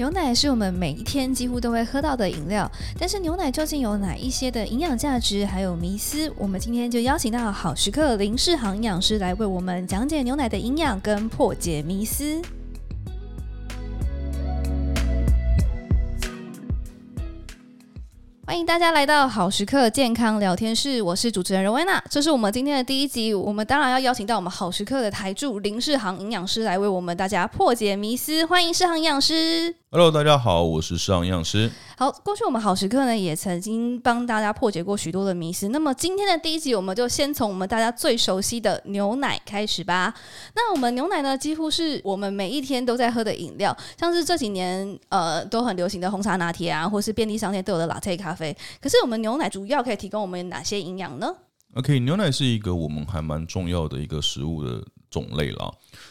[0.00, 2.66] 牛奶是我们每一天几乎都会喝到的饮料，
[2.98, 6.32] 但是牛奶究竟有哪一些的营养价值，还有迷思？
[6.38, 12.40] 我们今天就邀请到好食课林世航营养师来为我们讲解牛奶的营养跟破解迷思。
[18.46, 29.74] 欢迎大家来到好食课健康聊天室，我是主持人荣威娜，这是我们今天的第一集，我们当然要邀请到我们好食课的台柱林世航营养师来为我们大家破解迷思，欢迎世航营养师。
[29.92, 31.68] Hello，大家好，我是世航营养师。
[31.98, 35.70] 好，过去我们好时刻呢也曾经帮大家破解过许多的迷思。
[35.70, 40.14] 那么今天的第一集，我们就先从我们大家最熟悉的牛奶开始吧。
[40.54, 48.56] 那我们牛奶呢，几乎是我们每一天都在喝的饮料，像是这几年呃都很流行的红茶拿铁啊，或是便利商店都有的 Latte 咖啡。
[48.80, 51.34] 可是我们牛奶主要可以提供我们哪些营养呢
[51.74, 55.70] ？OK，牛奶是一个我们还蛮重要的一个食物的种类啦。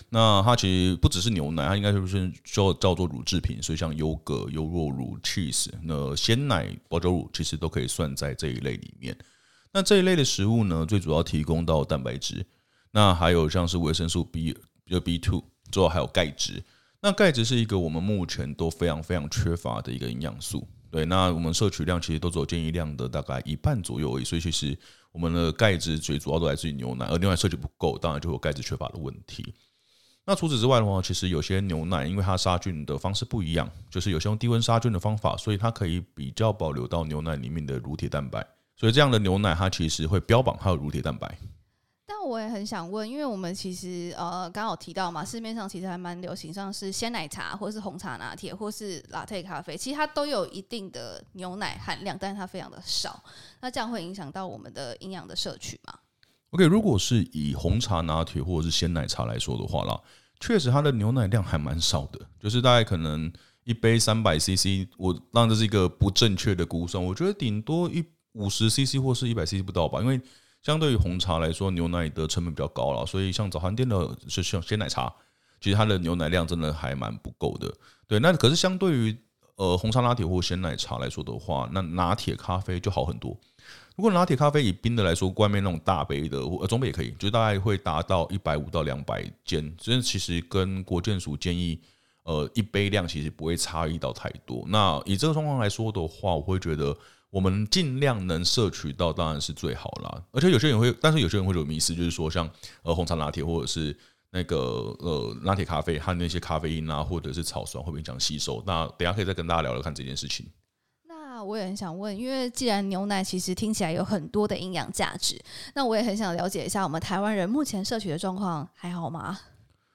[0.09, 9.17] 那它其实不只是牛奶，它应该就是叫叫做乳制品，所以像优格、优酪乳、cheese，那鲜奶、保久乳其实都可以算在这一类里面。
[9.71, 12.45] 那这一类的食物呢，最主要提供到蛋白质，
[12.91, 16.63] 那还有像是维生素 B，就 B two，最后还有钙质。
[17.01, 20.67] 那钙质是一个我们目前都非常非常缺乏的一个营养素。
[20.91, 24.75] 对，那我们摄取量其实都只有建议量的大概一半左右而已，所以其实
[25.11, 29.53] 我们的钙质最主要都来自于牛奶，而牛奶摄取不够，当然就有钙质缺乏的问题。
[30.25, 38.45] 那除此之外的话，其实有些牛奶，因为它杀菌的方式不一样，就是有些用低温杀菌的方法，所以它可以比较保留到牛奶里面的乳铁蛋白。
[38.75, 41.37] 所以这样的牛奶，它其实会标榜它有乳铁蛋白。
[42.29, 53.23] 我也很想问，因为我们其实呃刚好提到嘛，市面上其实还蛮流行，像是鲜奶茶，或是红茶拿铁，或是 Latte 咖啡，其实它都有一定的牛奶含量，但是它非常的少。
[53.61, 55.93] 那这样会影响到我们的营养的摄取吗
[56.51, 59.99] ？OK，如果是以红茶拿铁或者是鲜奶茶来说的话啦，
[60.39, 63.31] 确实它的牛奶量还蛮少的，就是大概可能
[63.63, 68.03] 一杯三百 CC，我当这是一个不正确的估算，我觉得顶多一
[68.33, 70.19] 五十 CC 或是一百 CC 不到吧，因为
[70.61, 75.13] 相对于红茶来说，牛奶的成本比较高了，所以像早餐店的是像鲜奶茶，
[75.61, 77.73] 其实它的牛奶量真的还蛮不够的。
[78.07, 79.17] 对，那可是相对于
[79.55, 83.37] 呃红茶拿铁或鲜奶茶来说的话，那拿铁咖啡就好很多。
[83.95, 89.73] 如果拿铁咖啡以冰的来说，外面那种大杯的，呃，中杯也可以，就大概会达到一百五到两百间。
[89.77, 91.77] 这其实跟国健署建议，
[92.23, 94.63] 呃，一杯量其实不会差异到太多。
[94.67, 96.97] 那以这个状况来说的话，我会觉得
[97.29, 100.23] 我们尽量能摄取到当然是最好啦。
[100.31, 102.49] 而且有些人会，但是有些人会有迷思，就是说像
[102.83, 103.95] 呃红茶拿铁或者是
[104.31, 104.57] 那个
[104.99, 108.63] 呃拿铁咖啡，它那些咖啡因啊或者是草酸会不会影响吸收？
[108.65, 110.45] 那等下可以再跟大家聊聊看这件事情。
[111.07, 115.39] 那我也很想问，因为既然牛奶其实听起来有很多的营养价值，
[115.73, 119.39] 那我也很想了解一下，我们台湾人目前摄取的状况还好吗？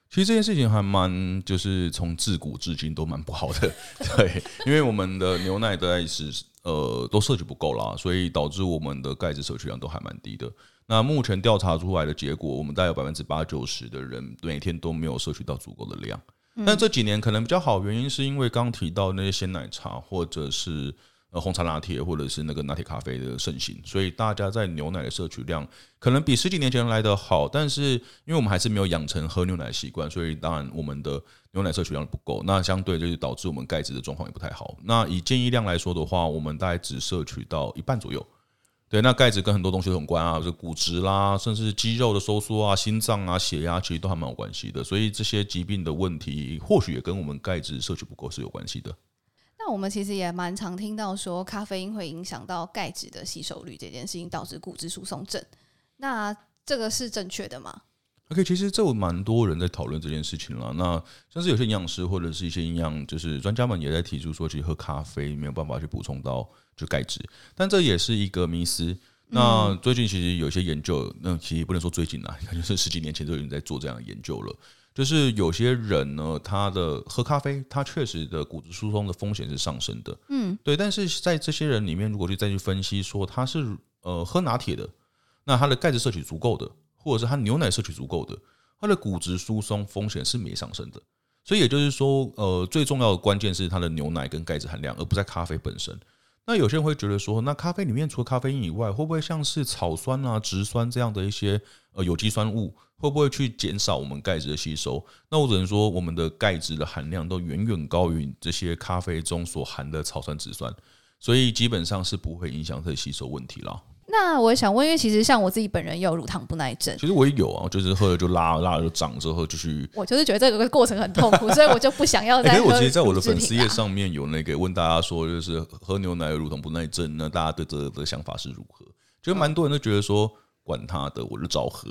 [0.09, 3.73] 其实这件事情还蛮，就是从自古至今都蛮不好的，
[4.17, 6.33] 对，因为我们的牛奶的钙质
[6.65, 10.53] 呃都摄取不够啦，所以导致我们的钙质摄取量都还蛮低的。
[10.87, 16.21] 那目前调查出来的结果，我们大概有百分之八九十的人每天都没有摄取到足够的量。
[16.57, 20.95] 嗯、但这几年可能比较好，原因是因为刚提到那些鲜奶茶或者是。
[21.35, 25.67] 呃，红茶拿铁或者是那个拿铁咖啡的盛行，所以大家在牛奶的摄取量
[25.99, 34.77] 可能比十几年前来得好，但是因为我们还是没有养成喝牛奶的习惯，所以当然我们的牛奶摄取量不够，那相对就是导致我们钙质的状况也不太好。
[34.85, 38.25] 那以建议量来说的话，我们大概只摄取到一半左右。
[38.89, 44.85] 对，那钙质跟很多东西都有关啊，就骨质啦，甚至肌肉的收缩啊、心脏啊、血压，其实都还蛮有关系的。
[44.85, 48.95] 所以这些疾病的问题，或许也跟我们钙质摄取不够是有关系的。
[49.67, 55.43] 那我们其实也蛮常听到说，咖啡因会影响到钙质的吸收率这件事情，导致骨质疏松症。
[55.97, 56.37] 那
[56.67, 57.81] 这个是正确的吗
[58.29, 60.71] ？OK，其实这有蛮多人在讨论这件事情了。
[60.75, 61.03] 那
[61.33, 66.47] 像是有些营养师或者是一些营养就是专家们也在提出说，其实喝咖啡没有办法去补充到
[66.77, 67.19] 就钙质，
[67.55, 68.95] 但这也是一个迷思。
[69.29, 74.55] 那最近其实有些研究，那其实不能说最近啦， 感觉是十几年前就已经在做这样的研究了。
[74.95, 80.17] 就是有些人呢，他的喝咖啡，他确实的骨质疏松的风险是上升的。
[80.29, 80.77] 嗯，对。
[80.77, 84.89] 但是在这些人里面，如果去再去分析说他是呃喝拿铁的，
[85.43, 88.39] 那他的钙质摄取足够的，或者是他牛奶摄取足够的，
[88.81, 91.03] 他的骨质疏松风险是没上升的。
[91.43, 95.99] 所以也就是说，呃，最重要的关键是他的牛奶跟钙质含量，而不在咖啡本身。
[96.47, 101.59] 那有些人会觉得说，那咖啡里面除了咖啡因以外，会不会像是草酸啊、植酸这样的一些
[101.93, 105.05] 呃有机酸物，会不会去减少我们钙质的吸收？
[105.31, 110.71] 那我只能说，我们的钙质的含量都远远高于这些咖啡中所含的草酸、植酸，
[111.19, 113.81] 所以基本上是不会影响它的吸收问题啦。
[114.17, 119.89] 那我也想问，因为其实像我自己本人也有乳糖不耐症，其实我也有啊，就是喝了就拉，拉了就涨，之后就去。
[119.95, 122.63] 我就是觉得这个过程很痛苦， 所以我就不想要再喝、欸。
[122.63, 128.87] 可是我其实在我的粉丝页上面有那个问大家说，就是喝牛奶有乳糖不耐症，那大家对这个的想法是如何？
[129.21, 130.31] 就蛮多人都觉得说，
[130.63, 131.91] 管他的，我就照喝。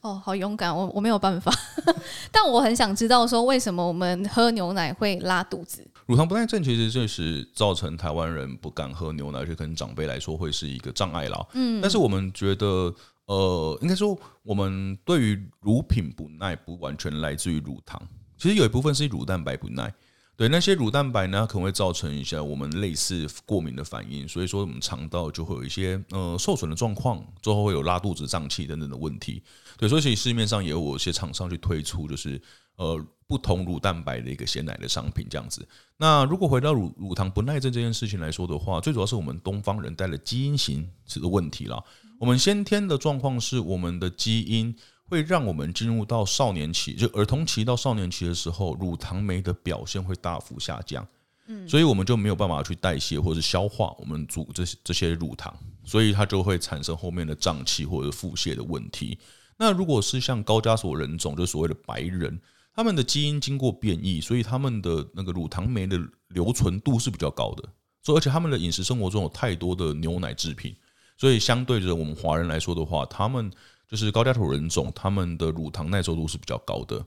[0.00, 1.52] 哦，好勇敢，我我没有办法，
[2.30, 5.84] 但我很想知道说，为什么我们喝牛奶会拉肚子？
[6.06, 11.46] 乳糖不耐症其实就是造成台湾人不敢喝牛奶，而且可能长辈来说会是一个障碍啦。
[11.54, 12.94] 嗯，但是我们觉得，
[13.26, 18.00] 呃，应该说我们对于乳品不耐不完全来自于乳糖，
[18.38, 19.92] 其实有一部分是乳蛋白不耐。
[20.38, 29.42] 对，那些乳蛋白呢，可能会造成一下我们类似过敏的反应，所以说我们肠道就会有一些呃受损的状况，最后会有拉肚子、胀气等等的问题。
[29.76, 32.40] 对，所以其实市面上也有一些厂商去推出，就是
[32.76, 35.66] 呃不同乳蛋白的一个鲜奶的商品这样子。
[35.96, 41.82] 那如果回到乳乳糖不耐症这件事情来说的话，最主要是我们东方人带了基因型这个问题啦。
[42.20, 44.72] 我们先天的状况是我们的基因。
[45.08, 51.06] 会让我们进入到少年期，就儿童期到少年期的时候，乳糖酶的表现会大幅下降，
[51.46, 59.18] 嗯，所以我们就没有办法去代谢或者是消化我们煮这些这些乳糖，所以它就会产生后面的胀气或者腹泻的问题。
[59.56, 62.38] 那如果是像高加索人种，就所谓的白人，
[62.74, 67.66] 他们的基因经过变异，所以他们的那个乳糖酶的留存度是比较高的，
[68.02, 70.76] 所以而且他们的饮食生活中有太多的牛奶制品，
[71.16, 73.50] 所以相对着我们华人来说的话，他们。
[73.88, 77.04] 就是高加索人种，他们的乳糖耐受度是比较高的。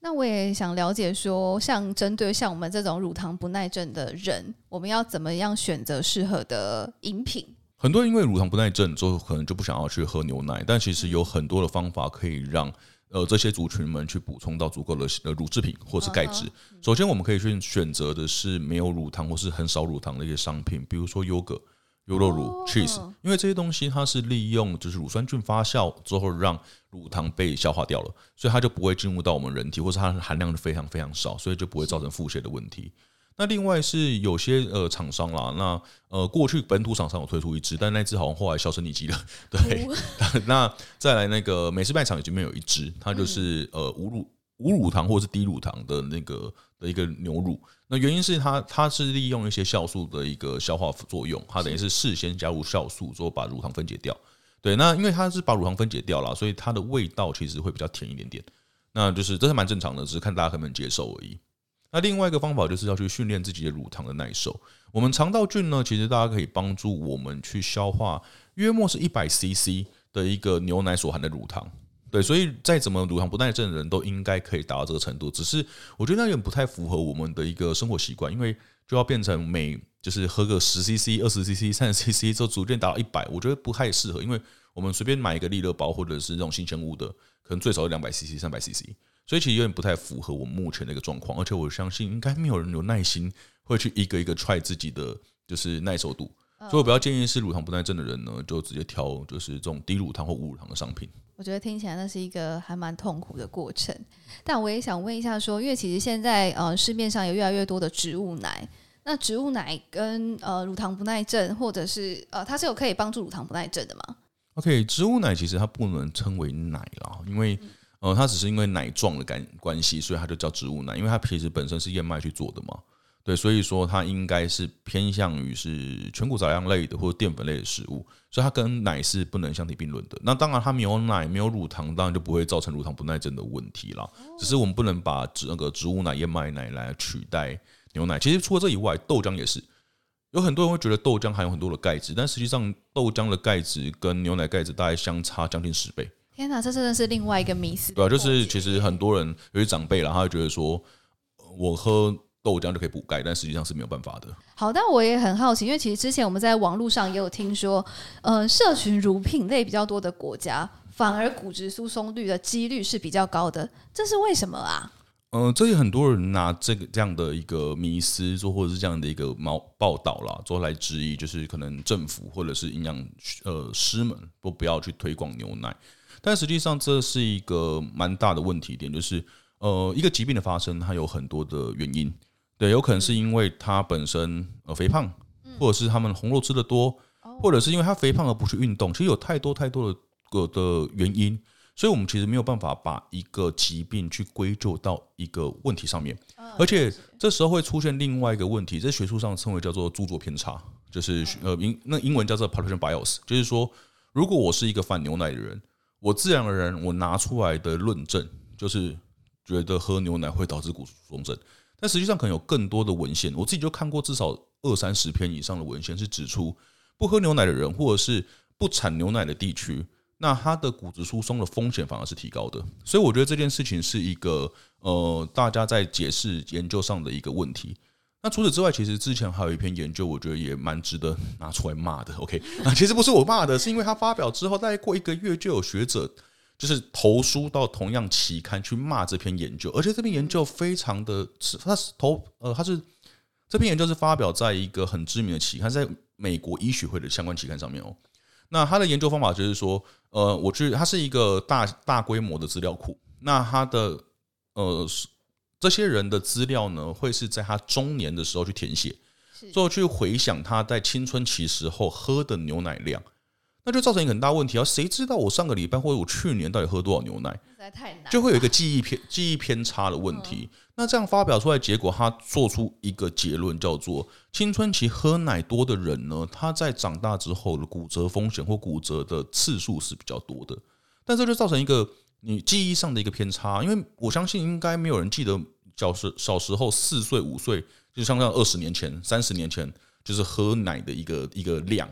[0.00, 7.46] 那我也想了解说，像针对像我们这种乳糖不耐症的人，我们要怎么样选择适合的饮品？
[7.76, 12.72] 很多人因为乳糖不耐症之后，可能就不想要去喝牛奶，但其实有很多的方法可以让
[13.10, 16.50] 呃这些族群们去补充到足够的呃乳制品或是钙质。
[16.80, 21.60] 首先，我们可以去选择的是没有乳糖或是很少乳糖的一些商品，比如说优格。
[22.06, 26.58] 优酪乳、cheese，因为这些东西它是利用就是乳酸菌发酵之后让
[26.90, 32.92] 乳糖被消化掉了，所以它就不会进入到我们人体，或是它的含量是非常非常少，所以就不会造成腹泻的问题。
[33.36, 39.18] 那另外是有些呃厂商啦，那呃过去本土厂商有推出一支，但那支好像后来销声匿迹了。
[39.50, 39.88] 对，
[40.46, 44.30] 那再来那个美式卖场已经没有一支，它就是呃无乳
[44.62, 47.60] 无乳糖或者是低乳糖的那个的一个牛乳。
[47.88, 54.16] 那原因是它，它是利用一些酵素的一个消化作用，它等于是事先加入酵素，之后把乳糖分解掉。
[54.60, 58.42] 对，那因为它是把乳糖分解掉了，所以它的味道其实会比较甜一点点。
[58.92, 61.38] 那就是这是蛮正常的，只是看大家能不能接受而已。
[61.90, 64.58] 那另外一个方法就是要去训练自己的乳糖的耐受。
[64.92, 68.22] 我们肠道菌呢，其实大家可以帮助我们去消化
[68.54, 71.70] 约莫是一百 CC 的一个牛奶所含的乳糖。
[72.12, 75.64] 对，所以再怎么乳糖不耐症的人都应该可以达到这个程度，只是
[75.96, 78.54] 我觉得那有点不太符合我们的一个生活习惯，因为
[78.86, 84.38] 就要变成每就是喝个十 CC、二十 CC、三十 CC 之后逐渐达到一百，我觉得不太适合，因为
[84.74, 87.08] 我们随便买一个利乐包或者是这种新鲜物的，
[87.42, 88.90] 可能最少有两百 CC、三百 CC，
[89.26, 93.32] 所以其实有点不太符合我们目前的一个状况，而且我相信应该没有人有耐心
[93.62, 95.18] 会去一个一个 try 自己的
[95.48, 96.30] 就是耐受度。
[96.70, 101.08] 所以我比较建议是乳糖不耐症的人呢，就直接挑就是这种低乳糖或无乳糖的商品。
[101.36, 103.94] 我觉得听起来那是一个还蛮痛苦的过程。
[104.44, 108.68] 但我也想问一下说，因为其实现在呃市面上有越来越多的植物奶，
[109.04, 114.16] 那植物奶跟呃乳糖不耐症，或者是呃它是有可以帮助乳糖不耐症的吗
[114.54, 117.58] ？OK，植物奶其实它不能称为奶啦，因为
[118.00, 122.78] 呃它只是因为奶状的感关系，所以它就叫植物奶，因为它其实本身是燕麦去做的嘛。
[123.24, 130.18] 对，所以说它应该是偏向于是全谷杂粮类的或者淀粉类的食物，所以它跟奶是不能相提并论的。
[130.22, 134.10] 那当然，它没有奶，没有乳糖，当然就不会造成乳糖不耐症的问题了。
[134.36, 137.56] 只是我们不能把植那个植物奶、燕麦奶来取代
[137.92, 138.18] 牛奶。
[138.18, 139.62] 其实除了这以外，豆浆也是。
[140.32, 146.10] 有很多人会觉得豆浆含有很多的钙质，但实际上豆浆的钙质跟牛奶钙质大概相差将近十倍。
[146.34, 147.92] 天哪，这真的是另外一个迷思。
[147.92, 150.82] 对啊，就是其实很多人有些长辈啦，他会觉得说，
[151.56, 152.18] 我喝。
[152.42, 154.28] 豆浆就可以补钙，但实际上是没有办法的。
[154.54, 157.84] 好，但我也很好奇，因为其实之前我们在网络上也有听说，
[158.22, 164.90] 呃，社群乳品类比较多的国家，反而骨质疏松率的几率是比较高的，这是为什么啊？
[165.30, 173.06] 嗯、呃，这里很多人拿这个这样的一个迷思，说或者是这样的一个报报道啦，做来质疑，就是可能政府或者是营养
[173.44, 175.74] 呃师们都不要去推广牛奶，
[176.20, 179.24] 但实际上这是一个蛮大的问题点，就是
[179.60, 182.12] 呃，一个疾病的发生，它有很多的原因。
[182.62, 185.12] 对，有可能是因为他本身呃肥胖，
[185.58, 186.96] 或者是他们红肉吃的多，
[187.40, 189.98] 或者是因为他肥胖而不去运动，其实有太多太多的
[190.30, 191.36] 个的原因，
[191.74, 196.16] 所以我们其实没有办法把一个疾病去归咎到一个问题上面，
[196.56, 196.88] 而且
[197.18, 203.68] 这时候会出现另外一个问题，在学术上称为叫做著作偏差，就是呃英那英文叫做 population bias，就是说
[204.12, 205.60] 如果我是一个反牛奶的人，
[205.98, 208.24] 我自然而然我拿出来的论证
[208.56, 208.96] 就是
[209.44, 211.36] 觉得喝牛奶会导致骨质疏松症。
[211.82, 216.56] 但实际上可能有更多的文献，我自己就看过至少二三十篇以上的文献，是指出
[216.96, 218.24] 不喝牛奶的人，或者是
[218.56, 219.84] 不产牛奶的地区。
[220.18, 224.48] 那他的骨质疏松的风险反而是提高的，所以我觉得这件事情是一个
[224.78, 227.76] 呃，大家在解释研究上的一个问题。
[228.22, 232.14] 那除此之外，其实之前还有一篇研究，我觉得也蛮值得拿出来骂的。
[232.18, 236.08] OK，啊，其实不是我骂的，是因为它发表之后，大概过一个月就有学者
[236.62, 241.26] 就是投书到同样期刊去骂这篇研究，而且这篇研究非常的，
[241.60, 242.80] 它是投呃，它是
[243.48, 247.92] 这篇研究是发表在一个很知名的期刊，在美国医学会的相关期刊上面哦。
[248.50, 252.96] 那他的研究方法就是说，呃，我觉得它是一个大大规模的资料库。
[253.18, 253.98] 那他的
[254.52, 254.86] 呃，
[255.58, 258.94] 这些人的资料呢，会是在他中年的时候去填写，
[259.52, 263.02] 最后去回想他在青春期时候喝的牛奶量。
[263.64, 264.64] 那就造成一个很大问题啊！
[264.64, 267.30] 谁知道我上个礼拜或者我去年到底喝多少牛奶？
[267.30, 270.50] 实在太难就会有一个记忆偏记忆偏差的问题。
[270.74, 280.58] 那这样发表出来结果，他做出一个结论，叫做青春期喝奶多的人呢，他在长大之后的骨折风险或骨折的次数是比较多的。
[281.04, 281.88] 但这就造成一个
[282.20, 285.40] 你记忆上的一个偏差，因为我相信应该没有人记得
[285.76, 287.64] 小时小时候四岁五岁，
[287.94, 291.88] 就像像二十年前、三十年前，就是喝奶的一个一个量。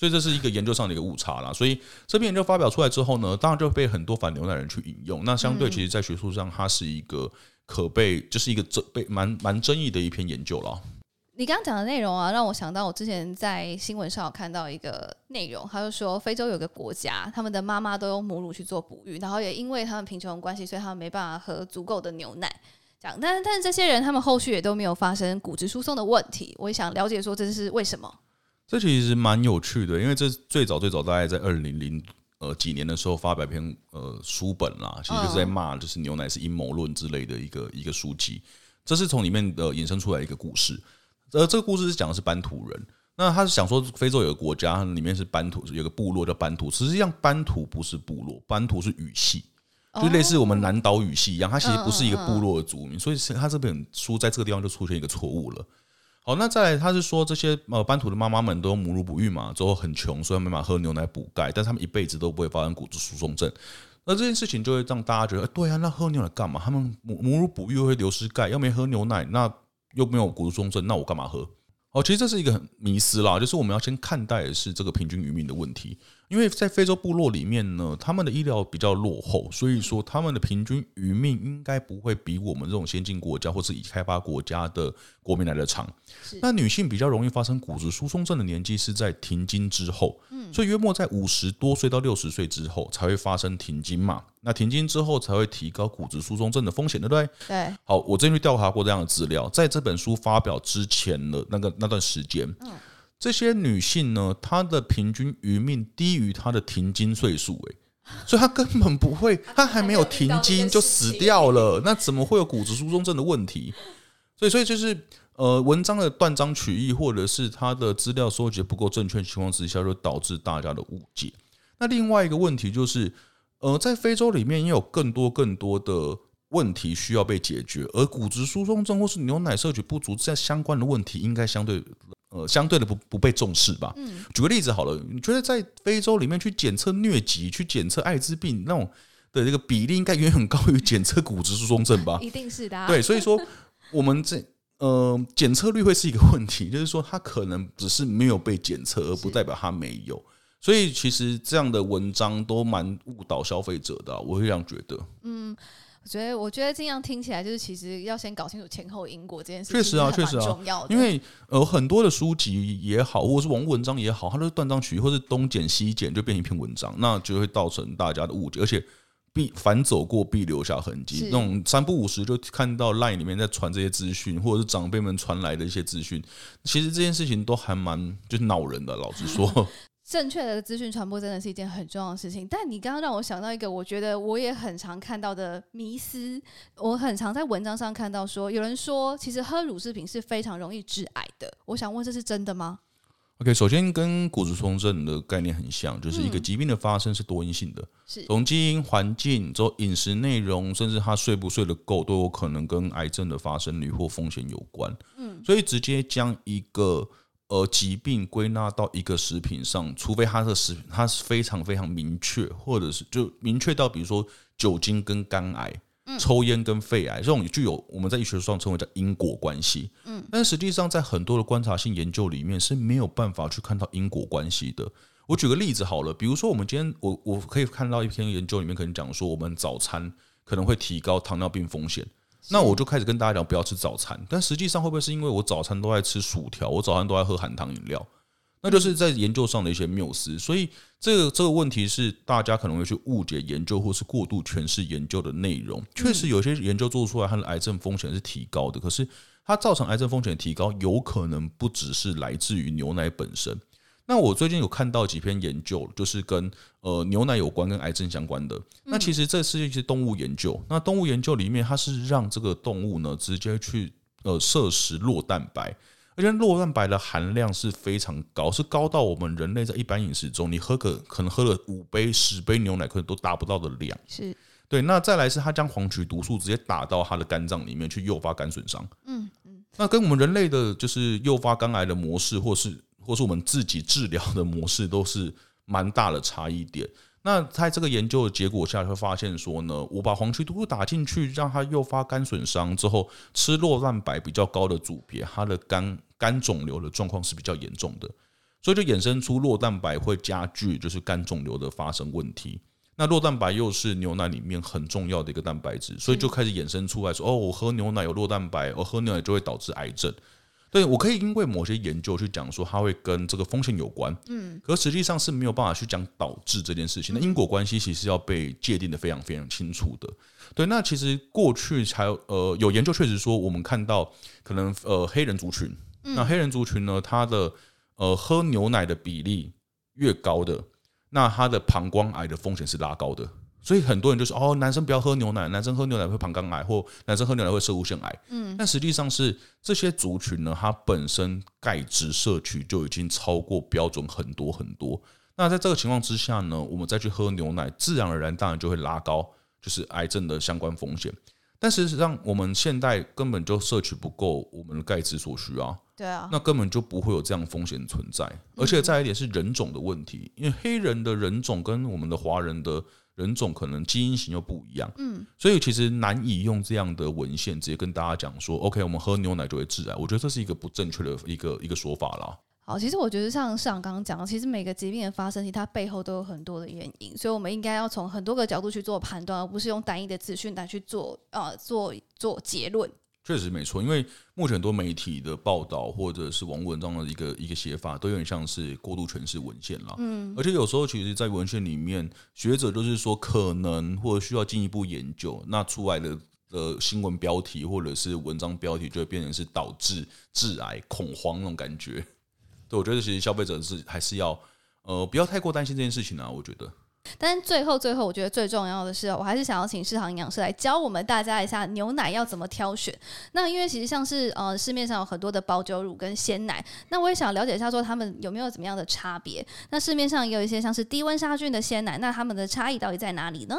[0.00, 1.52] 所以这是一个研究上的一个误差啦。
[1.52, 5.22] 所以这篇研究发表出来之后呢，当然就被很多反牛奶人去引用。
[5.26, 7.30] 那相对其实，在学术上，它是一个
[7.66, 10.80] 可被就是一个争被蛮蛮争议的一篇研究了。
[11.36, 22.50] 你刚刚讲的内容啊，让我想到我之前在新闻上有看到一个内容，他就说非洲有个国家，他们的妈妈都用母乳去做哺育，然后也因为他们贫穷的关系，所以他们没办法喝足够的牛奶。
[22.98, 26.54] 这样，但但是这些人他们后续也都没有发生骨质疏松的问题。
[26.58, 28.10] 我也想了解说，这是为什么？
[28.70, 32.00] 这其实蛮有趣的，因为这最早最早大概在二零零
[32.38, 38.40] 呃几年的时候发表篇呃书本啦，其实就是在骂就是牛奶是阴谋论之类的一个一个书籍。
[38.84, 40.80] 这是从里面的衍生出来一个故事，
[41.32, 42.86] 呃，这个故事是讲的是班图人。
[43.16, 46.70] 那他是想说非洲有个国家里面是班图，有个部落叫班图。
[46.70, 49.44] 实际上班图不是部落，班图是语系，
[50.00, 55.66] 就类似我们南岛语系一样，它其实不是一个部落的族民，所以他这本书在这个地方就出现一个错误了。
[56.22, 63.50] 好，那再来，他是说这些呃班图的妈妈们都母乳哺育嘛，之后很穷，所以没办法喝牛奶补钙，但他们一辈子都不会发生骨质疏松症。
[64.04, 66.60] 那这件事情就会让大家觉得，欸、对啊，那喝牛奶干嘛？
[66.62, 69.52] 他们母母乳哺育会流失钙，要没喝牛奶，那
[69.94, 71.48] 又没有骨质疏松症，那我干嘛喝？
[71.92, 75.98] 哦，其实这是一个很迷思啦，就是我们要先看待的是这个平均余命的问题。
[76.30, 84.94] 因为在非洲部落里面呢，他们的医疗比较落后，所以说他们的平均余命应该不会比我们这种先进国家或是已开发国家的
[85.24, 85.92] 国民来的长。
[86.40, 94.22] 那女性比较容易发生骨质疏松症的年纪是在停经之后，嗯所以约莫在五十多岁到六十岁之后才会发生停经嘛。
[94.42, 97.28] 那停经之后才会提高骨质疏松症的风险，对不对？
[97.48, 97.74] 对。
[97.82, 102.70] 好，我最近去调查过这样的资料，在这本书发表之前的那个那段时间，嗯。
[103.20, 107.76] 这些女性呢，她的平均余命低于她的停经岁数，哎，
[108.26, 113.74] 所以她根本不会， 她还没有停经就死掉了，那怎么会有骨质疏松症的问题？
[114.38, 121.30] 所以，所以就是呃，文章的断章取义，或者是她的资料收集不够正确情况之下，就导致大家的误解。
[121.78, 123.12] 那另外一个问题就是，
[123.58, 125.92] 呃，在非洲里面也有更多更多的
[126.50, 131.82] 问题需要被解决，而骨质疏松症或是牛奶摄取不足这相关的问题，应该相对。
[132.32, 133.92] 呃，相对的不不被重视吧。
[133.96, 138.88] 嗯，举个例子好了，你觉得在非洲里面去检测疟疾、去检测艾滋病那种
[139.32, 142.20] 的这个比例，应该远远高于检测骨质疏松症吧？
[142.22, 142.78] 一定是的。
[142.86, 143.36] 对，所以说
[143.90, 144.40] 我们这
[144.78, 150.24] 呃检测率会是一个问题，就是说它可能只是没有被检测，而不代表它没有。
[150.60, 154.96] 所以其实这样的文章都蛮误导消费者的，我会这样觉得。
[155.24, 155.56] 嗯。
[156.02, 168.82] 我觉得，我觉得这样听起来就是，其实要先搞清楚前后因果这件事情，确实啊，确实啊，因为呃，很多的书籍也好，或者是网文章也好，它都是断章取义，或是东剪西剪就变一篇文章，那就会造成大家的误解，而且
[169.34, 171.24] 必反走过必留下痕迹。
[171.24, 176.22] 那种三不五时就看到 LINE 里面在传这些资讯，或者是长辈们传来的一些资讯，
[176.64, 179.68] 其实这件事情都还蛮就是恼人的，老实说。
[180.10, 186.42] 正确的资讯传播真的是一件很重要的事情，但你刚刚让我想到一个，我觉得我也很常看到的迷思，
[186.78, 192.80] 我很常在文章上看到说，有人说其实喝乳制品是非常容易致癌的，我想问这是真的吗
[193.38, 204.92] ？OK，首先跟骨质疏松症的概念很像，就是一个疾病的发生是多因性的，是从基因、环境、之后饮食内容，甚至他睡不睡得够，都有可能跟癌症的发生率或风险有关。
[205.16, 207.08] 嗯，所以直接将一个。
[207.50, 214.26] 呃疾病归纳到一个食品上，除非它的食品它是非常非常明确，或者是就明确到比如说
[214.56, 215.70] 酒精跟肝癌。
[216.18, 224.90] 抽烟跟肺癌这种具有我们在医学上称为叫因果关系，嗯，但实际上在很多的观察性研究里面是没有办法去看到因果关系的。
[225.28, 232.04] 我举个例子好了，比如说我们今天我我可以看到一篇研究里面可能讲说我们早餐可能会提高糖尿病风险，
[232.50, 238.06] 那我就开始跟大家讲不要吃早餐，但实际上会不会是因为我早餐都在吃薯条，我早餐都在喝含糖饮料？
[238.62, 245.82] 那就是在研究上的一些谬思，所以这个这个问题是大家可能会去误解研究或是过度诠释研究的内容。
[245.94, 249.08] 确实，有些研究做出来，它的癌症风险是提高的，可是
[249.46, 253.58] 它造成癌症风险提高，有可能不只是来自于牛奶本身。
[254.10, 256.50] 那我最近有看到几篇研究，就是跟
[256.80, 258.60] 呃牛奶有关、跟癌症相关的。
[258.82, 260.60] 那其实这是一些动物研究。
[260.68, 263.92] 那动物研究里面，它是让这个动物呢直接去
[264.24, 265.72] 呃摄食酪蛋白。
[266.16, 273.96] 而且酪蛋白的含量是非常高，是高到我们人类在一般饮食中，你喝个可能喝了五杯、十杯牛奶，可能都达不到的量。
[274.08, 274.36] 是
[274.68, 274.82] 对。
[274.82, 278.84] 那再来是它将黄曲毒素直接打到它的肝脏里面去，诱发肝损伤。
[279.06, 279.64] 嗯嗯。
[279.76, 286.88] 那跟我们人类的就是诱发肝癌的模式，或是或是我们自己治疗的模式，都是蛮大的差异点。
[287.22, 298.08] 那在这个研究的结果下，会发现说呢，我把黄曲毒素打进去，让它诱发肝损伤之后，吃酪蛋白比较高的组别，它的肝肝肿瘤的状况是比较严重的，
[298.62, 302.58] 所以就衍生出酪蛋白会加剧就是肝肿瘤的发生问题。
[302.96, 310.10] 那酪蛋白又是牛奶里面很重要的一个蛋白质，所以就开始衍生出来说，哦，我喝牛奶有酪蛋白，我喝牛奶就会导致癌症。
[310.70, 317.12] 对，我可以因为某些研究去讲说它会跟这个风险有关，嗯，可实际上是没有办法去讲导致这件事情。
[317.12, 320.08] 那因果关系其实要被界定的非常非常清楚的。
[320.54, 324.12] 对，那其实过去才有呃有研究确实说，我们看到
[324.44, 327.52] 可能呃黑人族群，那黑人族群呢，他的
[327.96, 329.52] 呃喝牛奶的比例
[329.94, 330.62] 越高的，
[331.08, 333.28] 那他的膀胱癌的风险是拉高的。
[333.62, 338.20] 所以很多人就说哦，男生不要喝牛奶，男生喝牛奶会膀胱癌，或男生喝牛奶会摄护腺癌。
[338.30, 345.00] 嗯，但实际上是这些族群呢，它本身钙质摄取就已经超过标准很多很多。
[345.36, 349.28] 那在这个情况之下呢，我们再去喝牛奶，自然而然当然就会拉高，
[349.60, 351.12] 就是癌症的相关风险。
[351.58, 355.78] 但事实上，我们现代根本就摄取不够我们的钙质所需啊。
[355.94, 358.26] 对啊，那根本就不会有这样风险存在。
[358.56, 362.82] 而且再一点是人种的问题，因为黑人的人种跟我们的华人的。
[363.14, 369.96] 人种可能基因型又不一样，嗯，所以其实难以用这样的文献直接跟大家讲说，OK，我们喝牛奶就会致癌。
[369.96, 372.38] 我觉得这是一个不正确的一个一个说法啦。
[372.64, 382.88] 好，其实我觉得像市长刚刚讲的，其实每个疾病的发生，其实它背后都有很多的原因，所以我们应该要从很多个角度去做判断，而不是用单一的资讯来去做呃做做结论。
[383.22, 384.04] 确实没错，因为
[384.34, 389.94] 目前很多媒体的报道或者是网络文章的一个一个写法，都有点像是过度诠释文献了。
[389.98, 396.18] 嗯，而且有时候其实，在文献里面，学者就是说可能或者需要进一步研究，那出来的
[396.50, 402.04] 呃新闻标题或者是文章标题，就会变成是导致致癌恐慌那种感觉。
[402.68, 404.36] 对，我觉得其实消费者是还是要
[404.82, 406.72] 呃不要太过担心这件事情啊，我觉得。
[407.18, 412.94] 但最后，最后，我觉得最重要的是，我还是想要请市场营养师来教我们大家一下牛奶要怎么挑选。
[413.32, 419.44] 那因为其实像是呃市面上有很多的保酒乳跟鲜奶，那我也想了解一下，说他们有没有怎么样的差别？
[419.70, 423.56] 那市面上也有一些像是低温杀菌的鲜奶，那他们的差异到底在哪里呢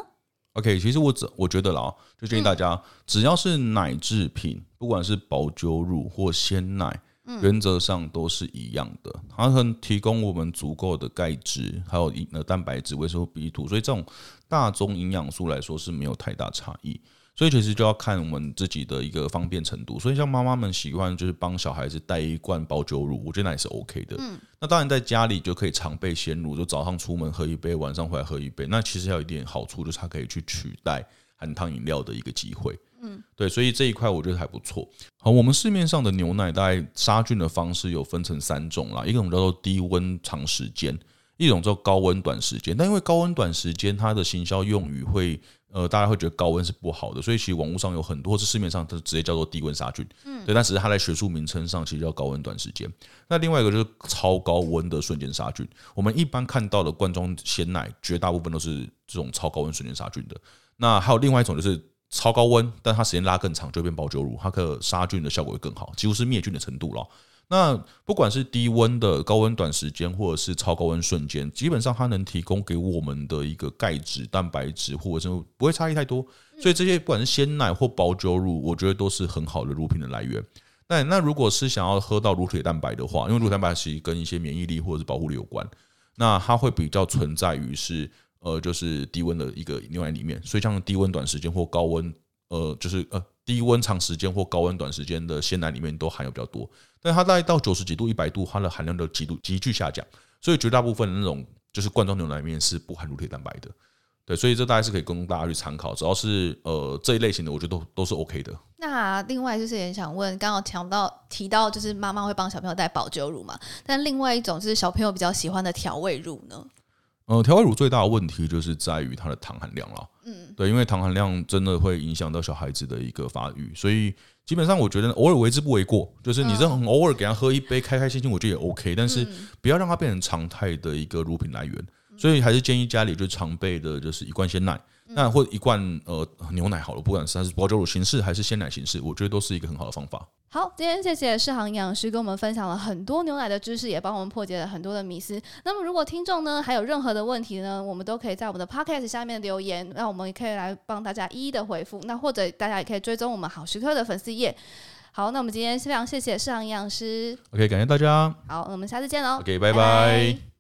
[0.54, 7.02] ？OK，其实我只我觉得啦，就建议大家，只要是奶制品，不管是保酒乳或鲜奶。
[7.42, 14.06] 原则上都是一样的，它能提供我们足够的钙质，还有呃蛋白质、维生素 B 族，所以这种
[14.48, 17.00] 大宗营养素来说是没有太大差异。
[17.34, 19.98] 所以其实就要看我们自己的一个方便程度。
[19.98, 24.18] 所以像妈妈们习惯就是帮小孩子带一罐保酒乳，我觉得那也是 OK 的。
[24.60, 28.68] 那当然在家里就可以常备鲜乳，就早上出门喝一杯，晚上回来喝一杯。
[28.70, 31.04] 那其实还有一点好处，就是它可以去取代
[31.38, 32.78] 含糖饮料的一个机会。
[33.04, 34.88] 嗯，对，所以这一块我觉得还不错。
[35.18, 40.98] 好，我们市面上的牛奶大概杀菌的方式有分成三种啦，一种叫做低温长时间，
[41.38, 42.78] 一种叫高温短时间。
[42.78, 45.40] 但因为高温短时间它的行销用语会，
[45.72, 50.08] 呃，大家会觉得高温是不好的，所以其实网络上有很多，是市面上它直接叫做低温杀菌。
[50.26, 52.88] 嗯，对，但只是它在学术名称上其实叫高温短时间。
[53.28, 55.68] 那另外一个就是超高温的瞬间杀菌。
[55.96, 60.36] 我们一般看到的罐装鲜奶，绝大部分都是这种超高温瞬间杀菌的。
[60.78, 61.84] 那还有另外一种就是。
[62.12, 67.08] 超高温，但它时间拉更长，就变保酒乳，它可杀菌的效果会更好，几乎是灭菌的程度了。
[67.48, 76.26] 那不管是低温的高温短时间，或者是超高温瞬间，基本上它能提供给我们的一个钙质、蛋白质，或者是不会差异太多。
[76.62, 80.42] 所以这些不管是鲜奶或保酒乳，我觉得都是很好的乳品的来源。
[80.88, 85.66] 但那如果是想要喝到乳铁蛋白的话，因为乳铁蛋白其实跟一些免疫力或者是保护力有关，
[86.16, 88.10] 那它会比较存在于是
[88.42, 92.14] 呃就是低温的一个牛奶里面，所以像低温短时间或高温
[92.50, 96.70] 呃就是呃低温长时间或高温短时间的鲜奶里面都含有比较多，
[97.02, 100.06] 但它大概到九十几度、一百度，它的含量都极度急剧下降，
[100.42, 103.70] 所以绝大部分的那种就是罐装牛奶里面是不含乳铁蛋白的。
[104.24, 108.56] 对，所以这大概是可以供大家去参考，只要是呃这一类型的，我觉得都都是 OK 的。
[108.78, 113.60] 那另外就是也想问，刚刚讲到提到就是妈妈会帮小朋友带保酒乳嘛？
[113.84, 116.64] 但另外一种是小朋友比较喜欢的调味乳呢？
[117.26, 120.10] 呃，调味乳最大的问题就是在于它的糖含量了。
[120.26, 124.14] 嗯，对，因为糖含量真的会影响到小孩子的一个发育，所以
[124.46, 126.12] 基本上我觉得偶尔为之不为过。
[126.22, 129.26] 就是你这很偶尔给他喝一杯，开开心心，我觉得也 OK，但是
[129.62, 131.76] 不要让它变成常态的一个乳品来源。
[132.22, 140.24] 所以还是建议家里就常备的，就是一罐鲜奶，那或者一罐呃牛奶好了，不管是它是保久乳形式还是鲜奶形式，我觉得都是一个很好的方法。
[140.50, 145.42] 好，今天谢谢世航营养师跟我们分享了很多牛奶的知识，也帮我们破解了很多的迷思。
[145.64, 152.00] 那么如果听众呢还有任何的问题呢，我们都可以在我们的 podcast 下面留言，那我们也可以来帮大家一一的回复。
[152.04, 154.56] 那或者大家也可以追踪我们好时刻的粉丝页。
[155.14, 157.36] 好，那我们今天非常谢谢世航营养师。
[157.52, 158.30] OK，感谢大家。
[158.48, 159.40] 好，那我们下次见喽。
[159.40, 160.51] OK，拜拜。